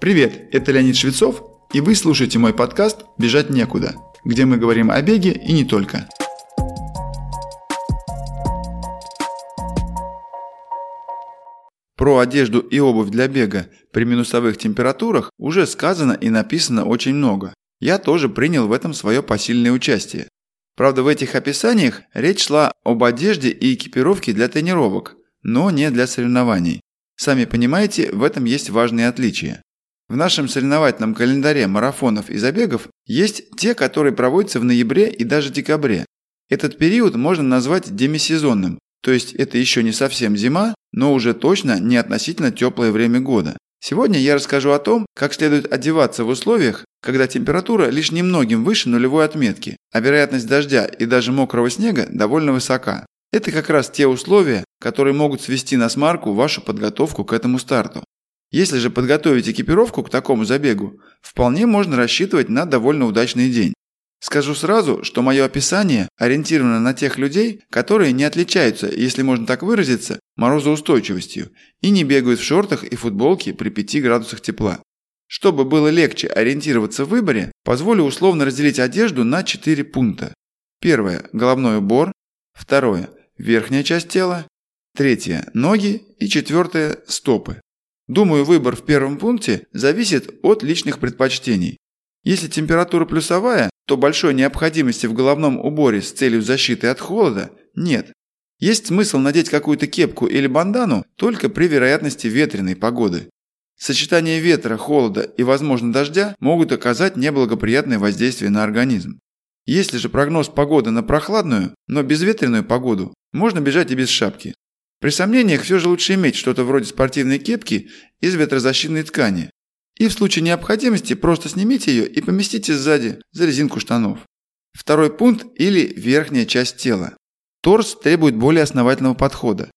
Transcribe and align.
Привет, 0.00 0.48
это 0.52 0.72
Леонид 0.72 0.96
Швецов, 0.96 1.42
и 1.72 1.80
вы 1.80 1.94
слушаете 1.94 2.38
мой 2.38 2.52
подкаст 2.52 3.04
«Бежать 3.16 3.48
некуда», 3.48 3.94
где 4.24 4.44
мы 4.44 4.58
говорим 4.58 4.90
о 4.90 5.00
беге 5.00 5.32
и 5.32 5.52
не 5.52 5.64
только. 5.64 6.08
Про 11.96 12.18
одежду 12.18 12.58
и 12.58 12.80
обувь 12.80 13.08
для 13.10 13.28
бега 13.28 13.70
при 13.92 14.04
минусовых 14.04 14.58
температурах 14.58 15.30
уже 15.38 15.66
сказано 15.66 16.12
и 16.12 16.28
написано 16.28 16.84
очень 16.84 17.14
много. 17.14 17.54
Я 17.80 17.98
тоже 17.98 18.28
принял 18.28 18.66
в 18.66 18.72
этом 18.72 18.92
свое 18.92 19.22
посильное 19.22 19.72
участие. 19.72 20.28
Правда, 20.76 21.02
в 21.02 21.06
этих 21.06 21.34
описаниях 21.34 22.02
речь 22.12 22.44
шла 22.44 22.72
об 22.84 23.04
одежде 23.04 23.50
и 23.50 23.74
экипировке 23.74 24.32
для 24.32 24.48
тренировок, 24.48 25.16
но 25.42 25.70
не 25.70 25.90
для 25.90 26.06
соревнований. 26.06 26.80
Сами 27.16 27.44
понимаете, 27.44 28.10
в 28.12 28.24
этом 28.24 28.44
есть 28.44 28.70
важные 28.70 29.08
отличия. 29.08 29.62
В 30.14 30.16
нашем 30.16 30.46
соревновательном 30.46 31.12
календаре 31.12 31.66
марафонов 31.66 32.30
и 32.30 32.38
забегов 32.38 32.86
есть 33.04 33.50
те, 33.56 33.74
которые 33.74 34.12
проводятся 34.12 34.60
в 34.60 34.64
ноябре 34.64 35.10
и 35.10 35.24
даже 35.24 35.50
декабре. 35.50 36.04
Этот 36.48 36.78
период 36.78 37.16
можно 37.16 37.42
назвать 37.42 37.96
демисезонным, 37.96 38.78
то 39.02 39.10
есть 39.10 39.32
это 39.32 39.58
еще 39.58 39.82
не 39.82 39.90
совсем 39.90 40.36
зима, 40.36 40.76
но 40.92 41.12
уже 41.12 41.34
точно 41.34 41.80
не 41.80 41.96
относительно 41.96 42.52
теплое 42.52 42.92
время 42.92 43.18
года. 43.18 43.56
Сегодня 43.80 44.20
я 44.20 44.36
расскажу 44.36 44.70
о 44.70 44.78
том, 44.78 45.04
как 45.16 45.34
следует 45.34 45.72
одеваться 45.72 46.22
в 46.22 46.28
условиях, 46.28 46.84
когда 47.02 47.26
температура 47.26 47.88
лишь 47.88 48.12
немногим 48.12 48.62
выше 48.62 48.88
нулевой 48.88 49.24
отметки, 49.24 49.76
а 49.92 49.98
вероятность 49.98 50.46
дождя 50.46 50.84
и 50.84 51.06
даже 51.06 51.32
мокрого 51.32 51.68
снега 51.70 52.06
довольно 52.08 52.52
высока. 52.52 53.04
Это 53.32 53.50
как 53.50 53.68
раз 53.68 53.90
те 53.90 54.06
условия, 54.06 54.62
которые 54.80 55.12
могут 55.12 55.42
свести 55.42 55.76
на 55.76 55.88
смарку 55.88 56.34
вашу 56.34 56.60
подготовку 56.62 57.24
к 57.24 57.32
этому 57.32 57.58
старту. 57.58 58.04
Если 58.54 58.78
же 58.78 58.88
подготовить 58.88 59.48
экипировку 59.48 60.04
к 60.04 60.10
такому 60.10 60.44
забегу, 60.44 61.00
вполне 61.22 61.66
можно 61.66 61.96
рассчитывать 61.96 62.48
на 62.48 62.66
довольно 62.66 63.06
удачный 63.06 63.50
день. 63.50 63.74
Скажу 64.20 64.54
сразу, 64.54 65.02
что 65.02 65.22
мое 65.22 65.44
описание 65.44 66.08
ориентировано 66.18 66.78
на 66.78 66.94
тех 66.94 67.18
людей, 67.18 67.62
которые 67.68 68.12
не 68.12 68.22
отличаются, 68.22 68.86
если 68.86 69.22
можно 69.22 69.44
так 69.44 69.64
выразиться, 69.64 70.20
морозоустойчивостью 70.36 71.50
и 71.80 71.90
не 71.90 72.04
бегают 72.04 72.38
в 72.38 72.44
шортах 72.44 72.84
и 72.84 72.94
футболке 72.94 73.52
при 73.54 73.70
5 73.70 74.00
градусах 74.00 74.40
тепла. 74.40 74.78
Чтобы 75.26 75.64
было 75.64 75.88
легче 75.88 76.28
ориентироваться 76.28 77.04
в 77.04 77.08
выборе, 77.08 77.50
позволю 77.64 78.04
условно 78.04 78.44
разделить 78.44 78.78
одежду 78.78 79.24
на 79.24 79.42
4 79.42 79.82
пункта. 79.82 80.32
Первое– 80.80 81.24
головной 81.32 81.78
убор. 81.78 82.12
Второе– 82.52 83.10
верхняя 83.36 83.82
часть 83.82 84.10
тела. 84.10 84.46
Третье– 84.96 85.50
ноги. 85.54 86.02
И 86.20 86.28
четвертое– 86.28 87.00
стопы. 87.08 87.60
Думаю, 88.06 88.44
выбор 88.44 88.76
в 88.76 88.84
первом 88.84 89.18
пункте 89.18 89.66
зависит 89.72 90.38
от 90.42 90.62
личных 90.62 90.98
предпочтений. 90.98 91.78
Если 92.22 92.48
температура 92.48 93.04
плюсовая, 93.06 93.70
то 93.86 93.96
большой 93.96 94.34
необходимости 94.34 95.06
в 95.06 95.12
головном 95.12 95.58
уборе 95.58 96.02
с 96.02 96.12
целью 96.12 96.42
защиты 96.42 96.88
от 96.88 97.00
холода 97.00 97.50
нет. 97.74 98.12
Есть 98.58 98.86
смысл 98.86 99.18
надеть 99.18 99.50
какую-то 99.50 99.86
кепку 99.86 100.26
или 100.26 100.46
бандану 100.46 101.04
только 101.16 101.48
при 101.48 101.66
вероятности 101.66 102.26
ветреной 102.26 102.76
погоды. 102.76 103.28
Сочетание 103.76 104.40
ветра, 104.40 104.76
холода 104.76 105.22
и, 105.22 105.42
возможно, 105.42 105.92
дождя 105.92 106.34
могут 106.38 106.72
оказать 106.72 107.16
неблагоприятное 107.16 107.98
воздействие 107.98 108.50
на 108.50 108.62
организм. 108.62 109.18
Если 109.66 109.98
же 109.98 110.08
прогноз 110.08 110.48
погоды 110.48 110.90
на 110.90 111.02
прохладную, 111.02 111.74
но 111.88 112.02
безветренную 112.02 112.64
погоду, 112.64 113.14
можно 113.32 113.60
бежать 113.60 113.90
и 113.90 113.94
без 113.94 114.08
шапки. 114.08 114.54
При 115.04 115.10
сомнениях 115.10 115.60
все 115.60 115.78
же 115.78 115.90
лучше 115.90 116.14
иметь 116.14 116.34
что-то 116.34 116.64
вроде 116.64 116.86
спортивной 116.86 117.38
кепки 117.38 117.90
из 118.22 118.34
ветрозащитной 118.36 119.02
ткани. 119.02 119.50
И 119.98 120.08
в 120.08 120.12
случае 120.14 120.44
необходимости 120.44 121.12
просто 121.12 121.50
снимите 121.50 121.94
ее 121.94 122.08
и 122.08 122.22
поместите 122.22 122.72
сзади, 122.72 123.20
за 123.30 123.44
резинку 123.44 123.80
штанов. 123.80 124.20
Второй 124.72 125.14
пункт 125.14 125.44
или 125.56 125.92
верхняя 125.94 126.46
часть 126.46 126.78
тела. 126.78 127.14
Торс 127.62 127.98
требует 128.02 128.34
более 128.34 128.62
основательного 128.62 129.12
подхода. 129.12 129.70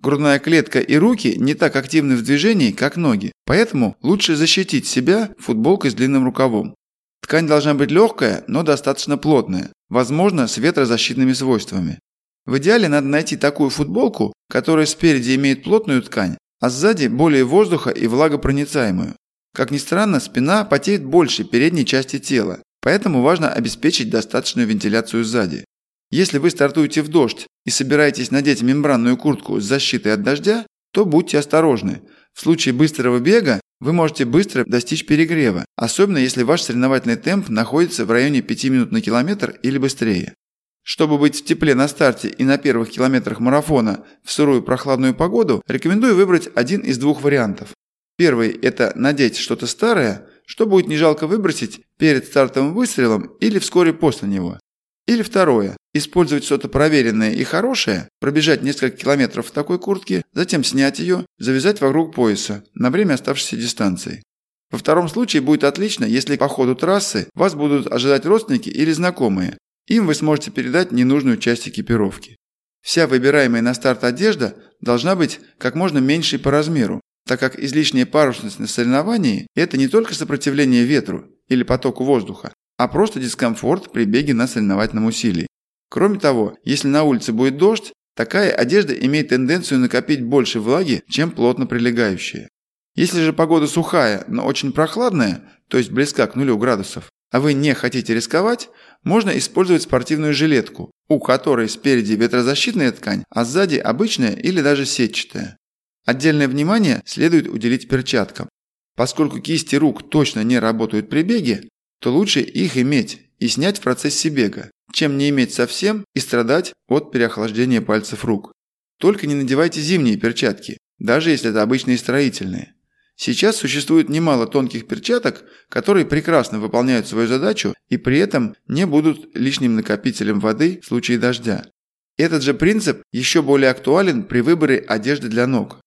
Грудная 0.00 0.40
клетка 0.40 0.80
и 0.80 0.96
руки 0.96 1.36
не 1.38 1.54
так 1.54 1.76
активны 1.76 2.16
в 2.16 2.24
движении, 2.24 2.72
как 2.72 2.96
ноги, 2.96 3.30
поэтому 3.46 3.96
лучше 4.02 4.34
защитить 4.34 4.88
себя 4.88 5.32
футболкой 5.38 5.92
с 5.92 5.94
длинным 5.94 6.24
рукавом. 6.24 6.74
Ткань 7.22 7.46
должна 7.46 7.74
быть 7.74 7.92
легкая, 7.92 8.42
но 8.48 8.64
достаточно 8.64 9.16
плотная, 9.16 9.70
возможно, 9.88 10.48
с 10.48 10.56
ветрозащитными 10.56 11.34
свойствами. 11.34 12.00
В 12.46 12.58
идеале 12.58 12.88
надо 12.88 13.06
найти 13.06 13.36
такую 13.36 13.70
футболку, 13.70 14.32
которая 14.50 14.86
спереди 14.86 15.34
имеет 15.36 15.62
плотную 15.62 16.02
ткань, 16.02 16.36
а 16.60 16.70
сзади 16.70 17.06
более 17.06 17.44
воздуха 17.44 17.90
и 17.90 18.06
влагопроницаемую. 18.06 19.14
Как 19.54 19.70
ни 19.70 19.78
странно, 19.78 20.18
спина 20.18 20.64
потеет 20.64 21.04
больше 21.04 21.44
передней 21.44 21.84
части 21.84 22.18
тела, 22.18 22.62
поэтому 22.80 23.22
важно 23.22 23.50
обеспечить 23.52 24.10
достаточную 24.10 24.66
вентиляцию 24.66 25.24
сзади. 25.24 25.64
Если 26.10 26.38
вы 26.38 26.50
стартуете 26.50 27.02
в 27.02 27.08
дождь 27.08 27.46
и 27.64 27.70
собираетесь 27.70 28.30
надеть 28.30 28.62
мембранную 28.62 29.16
куртку 29.16 29.60
с 29.60 29.64
защитой 29.64 30.12
от 30.12 30.22
дождя, 30.22 30.66
то 30.92 31.06
будьте 31.06 31.38
осторожны. 31.38 32.02
В 32.34 32.40
случае 32.40 32.74
быстрого 32.74 33.18
бега 33.18 33.60
вы 33.80 33.92
можете 33.92 34.24
быстро 34.24 34.64
достичь 34.66 35.06
перегрева, 35.06 35.64
особенно 35.76 36.18
если 36.18 36.42
ваш 36.42 36.62
соревновательный 36.62 37.16
темп 37.16 37.48
находится 37.48 38.04
в 38.04 38.10
районе 38.10 38.42
5 38.42 38.64
минут 38.64 38.92
на 38.92 39.00
километр 39.00 39.58
или 39.62 39.78
быстрее. 39.78 40.34
Чтобы 40.82 41.18
быть 41.18 41.38
в 41.40 41.44
тепле 41.44 41.74
на 41.74 41.86
старте 41.86 42.28
и 42.28 42.44
на 42.44 42.58
первых 42.58 42.90
километрах 42.90 43.38
марафона 43.40 44.04
в 44.24 44.32
сырую 44.32 44.62
прохладную 44.62 45.14
погоду, 45.14 45.62
рекомендую 45.68 46.16
выбрать 46.16 46.48
один 46.54 46.80
из 46.80 46.98
двух 46.98 47.22
вариантов. 47.22 47.68
Первый– 48.16 48.50
это 48.62 48.92
надеть 48.94 49.36
что-то 49.36 49.66
старое, 49.66 50.26
что 50.44 50.66
будет 50.66 50.88
не 50.88 50.96
жалко 50.96 51.26
выбросить 51.26 51.82
перед 51.98 52.26
стартовым 52.26 52.74
выстрелом 52.74 53.36
или 53.40 53.58
вскоре 53.58 53.92
после 53.92 54.28
него. 54.28 54.58
Или 55.06 55.22
второе– 55.22 55.76
использовать 55.94 56.44
что-то 56.44 56.68
проверенное 56.68 57.32
и 57.32 57.44
хорошее, 57.44 58.08
пробежать 58.20 58.62
несколько 58.62 58.96
километров 58.96 59.46
в 59.46 59.50
такой 59.50 59.78
куртке, 59.78 60.22
затем 60.32 60.62
снять 60.64 60.98
ее, 60.98 61.26
завязать 61.38 61.80
вокруг 61.80 62.14
пояса 62.14 62.64
на 62.74 62.90
время 62.90 63.14
оставшейся 63.14 63.56
дистанции. 63.56 64.22
Во 64.70 64.78
втором 64.78 65.08
случае 65.08 65.42
будет 65.42 65.64
отлично, 65.64 66.04
если 66.04 66.36
по 66.36 66.48
ходу 66.48 66.74
трассы 66.74 67.28
вас 67.34 67.54
будут 67.54 67.92
ожидать 67.92 68.24
родственники 68.24 68.70
или 68.70 68.90
знакомые, 68.92 69.58
им 69.86 70.06
вы 70.06 70.14
сможете 70.14 70.50
передать 70.50 70.92
ненужную 70.92 71.36
часть 71.36 71.68
экипировки. 71.68 72.36
Вся 72.82 73.06
выбираемая 73.06 73.62
на 73.62 73.74
старт 73.74 74.04
одежда 74.04 74.56
должна 74.80 75.14
быть 75.14 75.40
как 75.58 75.74
можно 75.74 75.98
меньшей 75.98 76.38
по 76.38 76.50
размеру, 76.50 77.00
так 77.26 77.38
как 77.38 77.58
излишняя 77.58 78.06
парусность 78.06 78.58
на 78.58 78.66
соревновании– 78.66 79.46
это 79.54 79.76
не 79.76 79.88
только 79.88 80.14
сопротивление 80.14 80.84
ветру 80.84 81.26
или 81.48 81.62
потоку 81.62 82.04
воздуха, 82.04 82.52
а 82.78 82.88
просто 82.88 83.20
дискомфорт 83.20 83.92
при 83.92 84.04
беге 84.04 84.34
на 84.34 84.48
соревновательном 84.48 85.06
усилии. 85.06 85.46
Кроме 85.88 86.18
того, 86.18 86.56
если 86.64 86.88
на 86.88 87.04
улице 87.04 87.32
будет 87.32 87.58
дождь, 87.58 87.92
такая 88.16 88.52
одежда 88.52 88.94
имеет 88.94 89.28
тенденцию 89.28 89.78
накопить 89.78 90.24
больше 90.24 90.58
влаги, 90.58 91.02
чем 91.08 91.30
плотно 91.30 91.66
прилегающая. 91.66 92.48
Если 92.94 93.22
же 93.22 93.32
погода 93.32 93.66
сухая, 93.66 94.24
но 94.26 94.44
очень 94.44 94.72
прохладная, 94.72 95.44
то 95.68 95.78
есть 95.78 95.90
близка 95.90 96.26
к 96.26 96.34
нулю 96.34 96.58
градусов, 96.58 97.10
а 97.30 97.40
вы 97.40 97.54
не 97.54 97.72
хотите 97.74 98.14
рисковать, 98.14 98.68
можно 99.04 99.36
использовать 99.36 99.82
спортивную 99.82 100.34
жилетку, 100.34 100.90
у 101.08 101.18
которой 101.18 101.68
спереди 101.68 102.12
ветрозащитная 102.12 102.92
ткань, 102.92 103.24
а 103.30 103.44
сзади 103.44 103.76
обычная 103.76 104.34
или 104.34 104.60
даже 104.60 104.86
сетчатая. 104.86 105.56
Отдельное 106.04 106.48
внимание 106.48 107.02
следует 107.04 107.48
уделить 107.48 107.88
перчаткам. 107.88 108.48
Поскольку 108.96 109.40
кисти 109.40 109.76
рук 109.76 110.10
точно 110.10 110.42
не 110.44 110.58
работают 110.58 111.08
при 111.08 111.22
беге, 111.22 111.68
то 112.00 112.12
лучше 112.12 112.40
их 112.40 112.76
иметь 112.76 113.20
и 113.38 113.48
снять 113.48 113.78
в 113.78 113.82
процессе 113.82 114.28
бега, 114.28 114.70
чем 114.92 115.16
не 115.16 115.30
иметь 115.30 115.54
совсем 115.54 116.04
и 116.14 116.20
страдать 116.20 116.72
от 116.88 117.12
переохлаждения 117.12 117.80
пальцев 117.80 118.24
рук. 118.24 118.52
Только 118.98 119.26
не 119.26 119.34
надевайте 119.34 119.80
зимние 119.80 120.16
перчатки, 120.16 120.78
даже 120.98 121.30
если 121.30 121.50
это 121.50 121.62
обычные 121.62 121.98
строительные. 121.98 122.74
Сейчас 123.24 123.58
существует 123.58 124.08
немало 124.08 124.48
тонких 124.48 124.88
перчаток, 124.88 125.44
которые 125.68 126.04
прекрасно 126.04 126.58
выполняют 126.58 127.06
свою 127.06 127.28
задачу 127.28 127.72
и 127.88 127.96
при 127.96 128.18
этом 128.18 128.56
не 128.66 128.84
будут 128.84 129.36
лишним 129.36 129.76
накопителем 129.76 130.40
воды 130.40 130.80
в 130.82 130.86
случае 130.86 131.18
дождя. 131.18 131.64
Этот 132.16 132.42
же 132.42 132.52
принцип 132.52 133.04
еще 133.12 133.40
более 133.40 133.70
актуален 133.70 134.24
при 134.24 134.40
выборе 134.40 134.78
одежды 134.78 135.28
для 135.28 135.46
ног. 135.46 135.78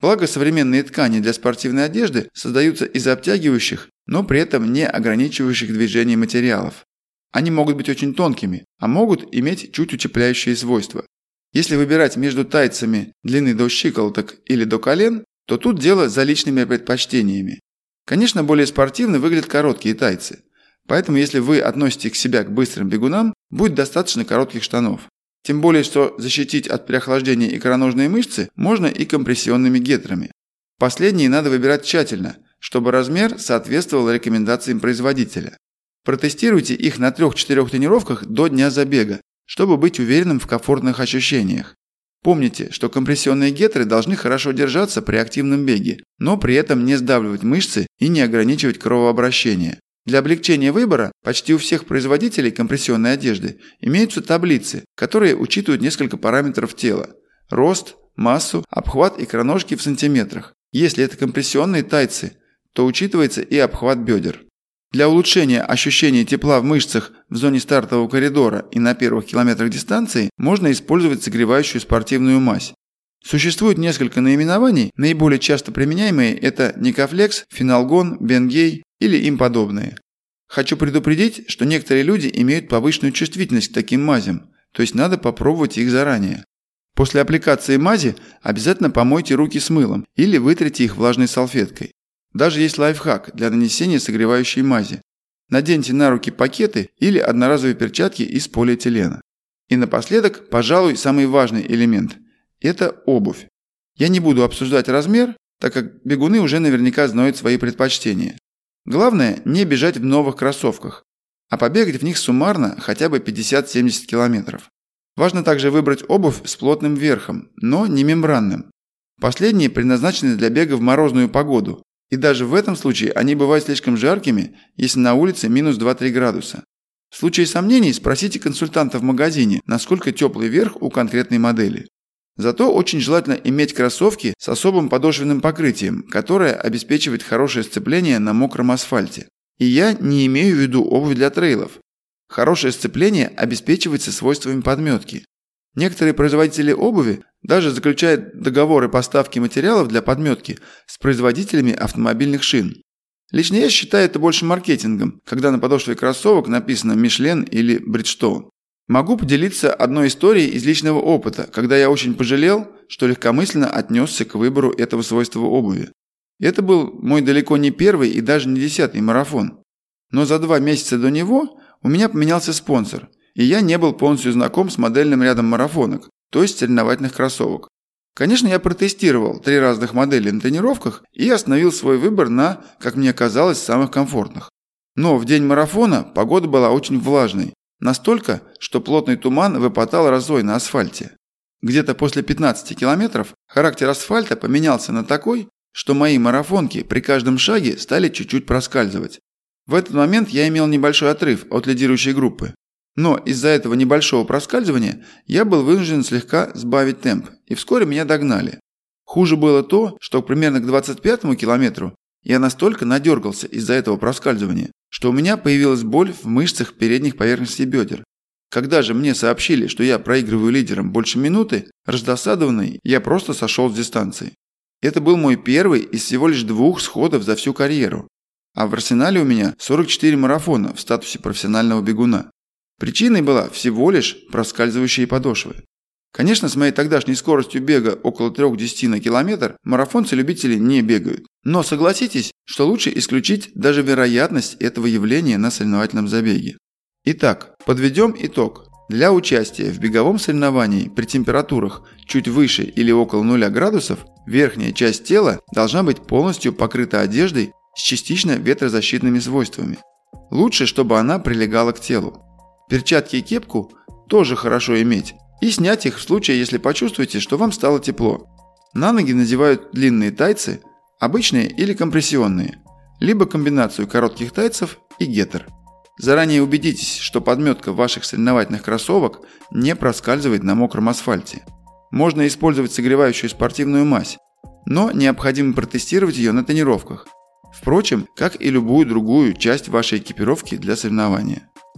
Благо 0.00 0.28
современные 0.28 0.84
ткани 0.84 1.18
для 1.18 1.32
спортивной 1.32 1.86
одежды 1.86 2.28
создаются 2.32 2.84
из 2.84 3.08
обтягивающих, 3.08 3.88
но 4.06 4.22
при 4.22 4.38
этом 4.38 4.72
не 4.72 4.86
ограничивающих 4.86 5.72
движение 5.72 6.16
материалов. 6.16 6.84
Они 7.32 7.50
могут 7.50 7.74
быть 7.74 7.88
очень 7.88 8.14
тонкими, 8.14 8.66
а 8.78 8.86
могут 8.86 9.34
иметь 9.34 9.72
чуть 9.72 9.92
утепляющие 9.92 10.54
свойства. 10.54 11.04
Если 11.52 11.74
выбирать 11.74 12.16
между 12.16 12.44
тайцами 12.44 13.14
длины 13.24 13.52
до 13.52 13.68
щиколоток 13.68 14.36
или 14.46 14.62
до 14.62 14.78
колен, 14.78 15.24
то 15.46 15.56
тут 15.56 15.78
дело 15.78 16.08
за 16.08 16.22
личными 16.22 16.64
предпочтениями. 16.64 17.60
Конечно, 18.06 18.44
более 18.44 18.66
спортивно 18.66 19.18
выглядят 19.18 19.46
короткие 19.46 19.94
тайцы. 19.94 20.42
Поэтому 20.86 21.16
если 21.16 21.38
вы 21.38 21.60
относите 21.60 22.10
к 22.10 22.16
себя 22.16 22.44
к 22.44 22.52
быстрым 22.52 22.88
бегунам, 22.88 23.32
будет 23.50 23.74
достаточно 23.74 24.24
коротких 24.24 24.62
штанов. 24.62 25.08
Тем 25.42 25.60
более, 25.60 25.84
что 25.84 26.14
защитить 26.18 26.68
от 26.68 26.86
переохлаждения 26.86 27.56
икроножные 27.56 28.08
мышцы 28.08 28.48
можно 28.56 28.86
и 28.86 29.04
компрессионными 29.04 29.78
гетрами. 29.78 30.30
Последние 30.78 31.28
надо 31.28 31.50
выбирать 31.50 31.84
тщательно, 31.84 32.36
чтобы 32.58 32.90
размер 32.90 33.38
соответствовал 33.38 34.10
рекомендациям 34.10 34.80
производителя. 34.80 35.56
Протестируйте 36.04 36.74
их 36.74 36.98
на 36.98 37.10
3-4 37.10 37.68
тренировках 37.68 38.24
до 38.26 38.48
дня 38.48 38.70
забега, 38.70 39.20
чтобы 39.46 39.76
быть 39.76 39.98
уверенным 39.98 40.40
в 40.40 40.46
комфортных 40.46 41.00
ощущениях. 41.00 41.74
Помните, 42.24 42.68
что 42.70 42.88
компрессионные 42.88 43.50
гетры 43.50 43.84
должны 43.84 44.16
хорошо 44.16 44.52
держаться 44.52 45.02
при 45.02 45.16
активном 45.18 45.66
беге, 45.66 46.02
но 46.18 46.38
при 46.38 46.54
этом 46.54 46.86
не 46.86 46.96
сдавливать 46.96 47.42
мышцы 47.42 47.86
и 47.98 48.08
не 48.08 48.22
ограничивать 48.22 48.78
кровообращение. 48.78 49.78
Для 50.06 50.20
облегчения 50.20 50.72
выбора 50.72 51.12
почти 51.22 51.52
у 51.52 51.58
всех 51.58 51.84
производителей 51.84 52.50
компрессионной 52.50 53.12
одежды 53.12 53.58
имеются 53.78 54.22
таблицы, 54.22 54.86
которые 54.96 55.36
учитывают 55.36 55.82
несколько 55.82 56.16
параметров 56.16 56.74
тела– 56.74 57.10
рост, 57.50 57.96
массу, 58.16 58.64
обхват 58.70 59.20
икроножки 59.20 59.76
в 59.76 59.82
сантиметрах. 59.82 60.54
Если 60.72 61.04
это 61.04 61.18
компрессионные 61.18 61.82
тайцы, 61.82 62.38
то 62.72 62.86
учитывается 62.86 63.42
и 63.42 63.58
обхват 63.58 63.98
бедер. 63.98 64.40
Для 64.94 65.08
улучшения 65.08 65.60
ощущения 65.60 66.24
тепла 66.24 66.60
в 66.60 66.62
мышцах 66.62 67.10
в 67.28 67.34
зоне 67.34 67.58
стартового 67.58 68.06
коридора 68.06 68.68
и 68.70 68.78
на 68.78 68.94
первых 68.94 69.26
километрах 69.26 69.68
дистанции 69.68 70.30
можно 70.36 70.70
использовать 70.70 71.20
согревающую 71.20 71.80
спортивную 71.80 72.38
мазь. 72.38 72.74
Существует 73.20 73.76
несколько 73.76 74.20
наименований, 74.20 74.92
наиболее 74.94 75.40
часто 75.40 75.72
применяемые– 75.72 76.38
это 76.38 76.74
Никофлекс, 76.76 77.44
Финалгон, 77.50 78.18
Бенгей 78.20 78.84
или 79.00 79.16
им 79.16 79.36
подобные. 79.36 79.98
Хочу 80.46 80.76
предупредить, 80.76 81.50
что 81.50 81.64
некоторые 81.64 82.04
люди 82.04 82.30
имеют 82.32 82.68
повышенную 82.68 83.10
чувствительность 83.10 83.72
к 83.72 83.74
таким 83.74 84.04
мазям, 84.04 84.48
то 84.70 84.82
есть 84.82 84.94
надо 84.94 85.18
попробовать 85.18 85.76
их 85.76 85.90
заранее. 85.90 86.44
После 86.94 87.20
аппликации 87.20 87.78
мази 87.78 88.14
обязательно 88.42 88.90
помойте 88.90 89.34
руки 89.34 89.58
с 89.58 89.70
мылом 89.70 90.06
или 90.14 90.38
вытрите 90.38 90.84
их 90.84 90.96
влажной 90.96 91.26
салфеткой. 91.26 91.93
Даже 92.34 92.60
есть 92.60 92.78
лайфхак 92.78 93.30
для 93.34 93.48
нанесения 93.48 94.00
согревающей 94.00 94.62
мази. 94.62 95.00
Наденьте 95.48 95.92
на 95.92 96.10
руки 96.10 96.30
пакеты 96.30 96.90
или 96.98 97.18
одноразовые 97.18 97.76
перчатки 97.76 98.22
из 98.22 98.48
полиэтилена. 98.48 99.20
И 99.68 99.76
напоследок, 99.76 100.48
пожалуй, 100.50 100.96
самый 100.96 101.26
важный 101.26 101.64
элемент– 101.66 102.16
это 102.60 102.90
обувь. 103.06 103.46
Я 103.96 104.08
не 104.08 104.20
буду 104.20 104.42
обсуждать 104.42 104.88
размер, 104.88 105.36
так 105.60 105.72
как 105.72 106.04
бегуны 106.04 106.40
уже 106.40 106.58
наверняка 106.58 107.06
знают 107.06 107.36
свои 107.36 107.56
предпочтения. 107.56 108.36
Главное– 108.84 109.40
не 109.44 109.64
бежать 109.64 109.96
в 109.96 110.04
новых 110.04 110.36
кроссовках, 110.36 111.04
а 111.50 111.56
побегать 111.56 112.00
в 112.00 112.04
них 112.04 112.18
суммарно 112.18 112.76
хотя 112.80 113.08
бы 113.08 113.18
50-70 113.18 114.06
километров. 114.06 114.70
Важно 115.16 115.44
также 115.44 115.70
выбрать 115.70 116.02
обувь 116.08 116.44
с 116.44 116.56
плотным 116.56 116.94
верхом, 116.94 117.50
но 117.56 117.86
не 117.86 118.02
мембранным. 118.02 118.70
Последние 119.20 119.70
предназначены 119.70 120.34
для 120.34 120.50
бега 120.50 120.74
в 120.74 120.80
морозную 120.80 121.28
погоду, 121.28 121.84
и 122.14 122.16
даже 122.16 122.46
в 122.46 122.54
этом 122.54 122.76
случае 122.76 123.10
они 123.10 123.34
бывают 123.34 123.64
слишком 123.64 123.96
жаркими, 123.96 124.56
если 124.76 125.00
на 125.00 125.14
улице 125.14 125.48
минус 125.48 125.78
2-3 125.78 126.10
градуса. 126.10 126.62
В 127.10 127.16
случае 127.16 127.44
сомнений 127.44 127.92
спросите 127.92 128.38
консультанта 128.38 129.00
в 129.00 129.02
магазине, 129.02 129.60
насколько 129.66 130.12
теплый 130.12 130.46
верх 130.46 130.80
у 130.80 130.90
конкретной 130.90 131.38
модели. 131.38 131.88
Зато 132.36 132.72
очень 132.72 133.00
желательно 133.00 133.34
иметь 133.34 133.74
кроссовки 133.74 134.32
с 134.38 134.48
особым 134.48 134.90
подошвенным 134.90 135.40
покрытием, 135.40 136.04
которое 136.04 136.52
обеспечивает 136.52 137.24
хорошее 137.24 137.64
сцепление 137.64 138.20
на 138.20 138.32
мокром 138.32 138.70
асфальте. 138.70 139.26
И 139.58 139.64
я 139.64 139.92
не 139.94 140.24
имею 140.26 140.54
в 140.54 140.60
виду 140.60 140.84
обувь 140.84 141.16
для 141.16 141.30
трейлов. 141.30 141.80
Хорошее 142.28 142.72
сцепление 142.72 143.26
обеспечивается 143.26 144.12
свойствами 144.12 144.60
подметки. 144.60 145.24
Некоторые 145.74 146.14
производители 146.14 146.72
обуви 146.72 147.24
даже 147.42 147.70
заключают 147.70 148.40
договоры 148.40 148.88
поставки 148.88 149.38
материалов 149.38 149.88
для 149.88 150.02
подметки 150.02 150.58
с 150.86 150.98
производителями 150.98 151.72
автомобильных 151.72 152.42
шин. 152.42 152.82
Лично 153.32 153.56
я 153.56 153.68
считаю 153.68 154.04
это 154.06 154.18
больше 154.18 154.44
маркетингом, 154.44 155.20
когда 155.24 155.50
на 155.50 155.58
подошве 155.58 155.96
кроссовок 155.96 156.46
написано 156.46 156.92
«Мишлен» 156.92 157.42
или 157.42 157.78
«Бриджстоун». 157.78 158.50
Могу 158.86 159.16
поделиться 159.16 159.74
одной 159.74 160.08
историей 160.08 160.50
из 160.50 160.64
личного 160.64 161.00
опыта, 161.00 161.48
когда 161.50 161.76
я 161.76 161.90
очень 161.90 162.14
пожалел, 162.14 162.68
что 162.86 163.06
легкомысленно 163.06 163.68
отнесся 163.68 164.24
к 164.24 164.34
выбору 164.34 164.72
этого 164.72 165.02
свойства 165.02 165.40
обуви. 165.40 165.90
Это 166.38 166.62
был 166.62 166.92
мой 166.92 167.22
далеко 167.22 167.56
не 167.56 167.70
первый 167.70 168.10
и 168.10 168.20
даже 168.20 168.48
не 168.48 168.60
десятый 168.60 169.00
марафон. 169.00 169.62
Но 170.10 170.26
за 170.26 170.38
два 170.38 170.58
месяца 170.58 170.98
до 170.98 171.10
него 171.10 171.58
у 171.82 171.88
меня 171.88 172.08
поменялся 172.08 172.52
спонсор, 172.52 173.08
и 173.34 173.44
я 173.44 173.60
не 173.60 173.78
был 173.78 173.92
полностью 173.92 174.32
знаком 174.32 174.70
с 174.70 174.78
модельным 174.78 175.22
рядом 175.22 175.46
марафонок, 175.46 176.08
то 176.30 176.42
есть 176.42 176.58
соревновательных 176.58 177.14
кроссовок. 177.14 177.68
Конечно, 178.14 178.46
я 178.46 178.60
протестировал 178.60 179.40
три 179.40 179.58
разных 179.58 179.92
модели 179.92 180.30
на 180.30 180.40
тренировках 180.40 181.02
и 181.12 181.28
остановил 181.28 181.72
свой 181.72 181.98
выбор 181.98 182.28
на, 182.28 182.64
как 182.78 182.94
мне 182.94 183.12
казалось, 183.12 183.58
самых 183.58 183.90
комфортных. 183.90 184.50
Но 184.94 185.18
в 185.18 185.24
день 185.24 185.44
марафона 185.44 186.04
погода 186.04 186.46
была 186.46 186.70
очень 186.70 187.00
влажной, 187.00 187.52
настолько, 187.80 188.42
что 188.60 188.80
плотный 188.80 189.16
туман 189.16 189.58
выпадал 189.58 190.08
разой 190.08 190.44
на 190.44 190.54
асфальте. 190.54 191.16
Где-то 191.60 191.94
после 191.94 192.22
15 192.22 192.78
километров 192.78 193.34
характер 193.48 193.88
асфальта 193.88 194.36
поменялся 194.36 194.92
на 194.92 195.04
такой, 195.04 195.48
что 195.72 195.94
мои 195.94 196.16
марафонки 196.18 196.84
при 196.84 197.00
каждом 197.00 197.36
шаге 197.36 197.78
стали 197.78 198.08
чуть-чуть 198.08 198.46
проскальзывать. 198.46 199.18
В 199.66 199.74
этот 199.74 199.94
момент 199.94 200.28
я 200.28 200.46
имел 200.46 200.68
небольшой 200.68 201.10
отрыв 201.10 201.46
от 201.50 201.66
лидирующей 201.66 202.12
группы. 202.12 202.54
Но 202.96 203.16
из-за 203.16 203.48
этого 203.48 203.74
небольшого 203.74 204.24
проскальзывания 204.24 205.04
я 205.26 205.44
был 205.44 205.64
вынужден 205.64 206.04
слегка 206.04 206.52
сбавить 206.54 207.00
темп, 207.00 207.28
и 207.46 207.54
вскоре 207.54 207.86
меня 207.86 208.04
догнали. 208.04 208.60
Хуже 209.04 209.36
было 209.36 209.62
то, 209.62 209.96
что 210.00 210.22
примерно 210.22 210.60
к 210.60 210.64
25-му 210.64 211.34
километру 211.34 211.94
я 212.22 212.38
настолько 212.38 212.86
надергался 212.86 213.46
из-за 213.46 213.74
этого 213.74 213.96
проскальзывания, 213.96 214.70
что 214.88 215.10
у 215.10 215.12
меня 215.12 215.36
появилась 215.36 215.82
боль 215.82 216.12
в 216.12 216.24
мышцах 216.26 216.74
передних 216.74 217.16
поверхностей 217.16 217.64
бедер. 217.64 218.04
Когда 218.50 218.82
же 218.82 218.94
мне 218.94 219.14
сообщили, 219.14 219.66
что 219.66 219.82
я 219.82 219.98
проигрываю 219.98 220.52
лидером 220.52 220.92
больше 220.92 221.18
минуты, 221.18 221.70
раздосадованный, 221.84 222.78
я 222.84 223.00
просто 223.00 223.34
сошел 223.34 223.68
с 223.68 223.74
дистанции. 223.74 224.34
Это 224.80 225.00
был 225.00 225.16
мой 225.16 225.36
первый 225.36 225.80
из 225.80 226.04
всего 226.04 226.28
лишь 226.28 226.44
двух 226.44 226.80
сходов 226.80 227.24
за 227.24 227.36
всю 227.36 227.52
карьеру. 227.52 228.06
А 228.54 228.66
в 228.66 228.74
арсенале 228.74 229.20
у 229.20 229.24
меня 229.24 229.54
44 229.58 230.16
марафона 230.16 230.72
в 230.72 230.80
статусе 230.80 231.18
профессионального 231.18 231.82
бегуна. 231.82 232.30
Причиной 232.78 233.22
была 233.22 233.48
всего 233.50 233.90
лишь 233.90 234.16
проскальзывающие 234.30 235.06
подошвы. 235.06 235.64
Конечно, 236.12 236.48
с 236.48 236.54
моей 236.54 236.70
тогдашней 236.70 237.16
скоростью 237.16 237.60
бега 237.60 237.98
около 238.02 238.30
3-10 238.30 238.88
на 238.88 239.00
километр 239.00 239.56
марафонцы-любители 239.64 240.54
не 240.54 240.80
бегают. 240.80 241.26
Но 241.42 241.64
согласитесь, 241.64 242.30
что 242.44 242.68
лучше 242.68 242.92
исключить 242.94 243.50
даже 243.54 243.82
вероятность 243.82 244.54
этого 244.60 244.86
явления 244.86 245.38
на 245.38 245.50
соревновательном 245.50 246.06
забеге. 246.06 246.56
Итак, 247.04 247.56
подведем 247.66 248.14
итог. 248.16 248.68
Для 248.88 249.12
участия 249.12 249.70
в 249.70 249.78
беговом 249.78 250.18
соревновании 250.18 250.88
при 250.88 251.04
температурах 251.04 251.82
чуть 252.06 252.28
выше 252.28 252.62
или 252.62 252.92
около 252.92 253.22
0 253.22 253.46
градусов 253.48 254.00
верхняя 254.26 254.72
часть 254.72 255.04
тела 255.04 255.40
должна 255.52 255.82
быть 255.82 256.02
полностью 256.02 256.52
покрыта 256.52 257.00
одеждой 257.00 257.52
с 257.74 257.82
частично 257.82 258.32
ветрозащитными 258.32 259.18
свойствами. 259.18 259.78
Лучше, 260.30 260.66
чтобы 260.66 260.98
она 260.98 261.18
прилегала 261.18 261.72
к 261.72 261.80
телу. 261.80 262.23
Перчатки 262.68 263.16
и 263.16 263.22
кепку 263.22 263.72
тоже 264.08 264.36
хорошо 264.36 264.80
иметь, 264.82 265.14
и 265.40 265.50
снять 265.50 265.86
их 265.86 265.98
в 265.98 266.02
случае, 266.02 266.38
если 266.38 266.58
почувствуете, 266.58 267.20
что 267.20 267.36
вам 267.36 267.52
стало 267.52 267.80
тепло. 267.80 268.26
На 268.72 268.92
ноги 268.92 269.12
надевают 269.12 269.70
длинные 269.72 270.10
тайцы, 270.10 270.62
обычные 270.98 271.48
или 271.48 271.74
компрессионные, 271.74 272.58
либо 273.00 273.26
комбинацию 273.26 273.86
коротких 273.86 274.32
тайцев 274.32 274.78
и 274.98 275.04
гетер. 275.04 275.46
Заранее 275.98 276.42
убедитесь, 276.42 276.96
что 276.96 277.20
подметка 277.20 277.72
ваших 277.72 278.04
соревновательных 278.04 278.62
кроссовок 278.62 279.20
не 279.52 279.76
проскальзывает 279.76 280.42
на 280.42 280.54
мокром 280.54 280.88
асфальте. 280.88 281.44
Можно 281.92 282.26
использовать 282.26 282.72
согревающую 282.72 283.30
спортивную 283.30 283.84
мазь, 283.84 284.18
но 284.66 284.90
необходимо 284.90 285.52
протестировать 285.52 286.16
ее 286.16 286.32
на 286.32 286.44
тренировках, 286.44 287.06
Впрочем, 287.54 288.08
как 288.16 288.40
и 288.40 288.50
любую 288.50 288.86
другую 288.86 289.34
часть 289.34 289.68
вашей 289.68 289.98
экипировки 289.98 290.56
для 290.56 290.74
соревнования. 290.74 291.48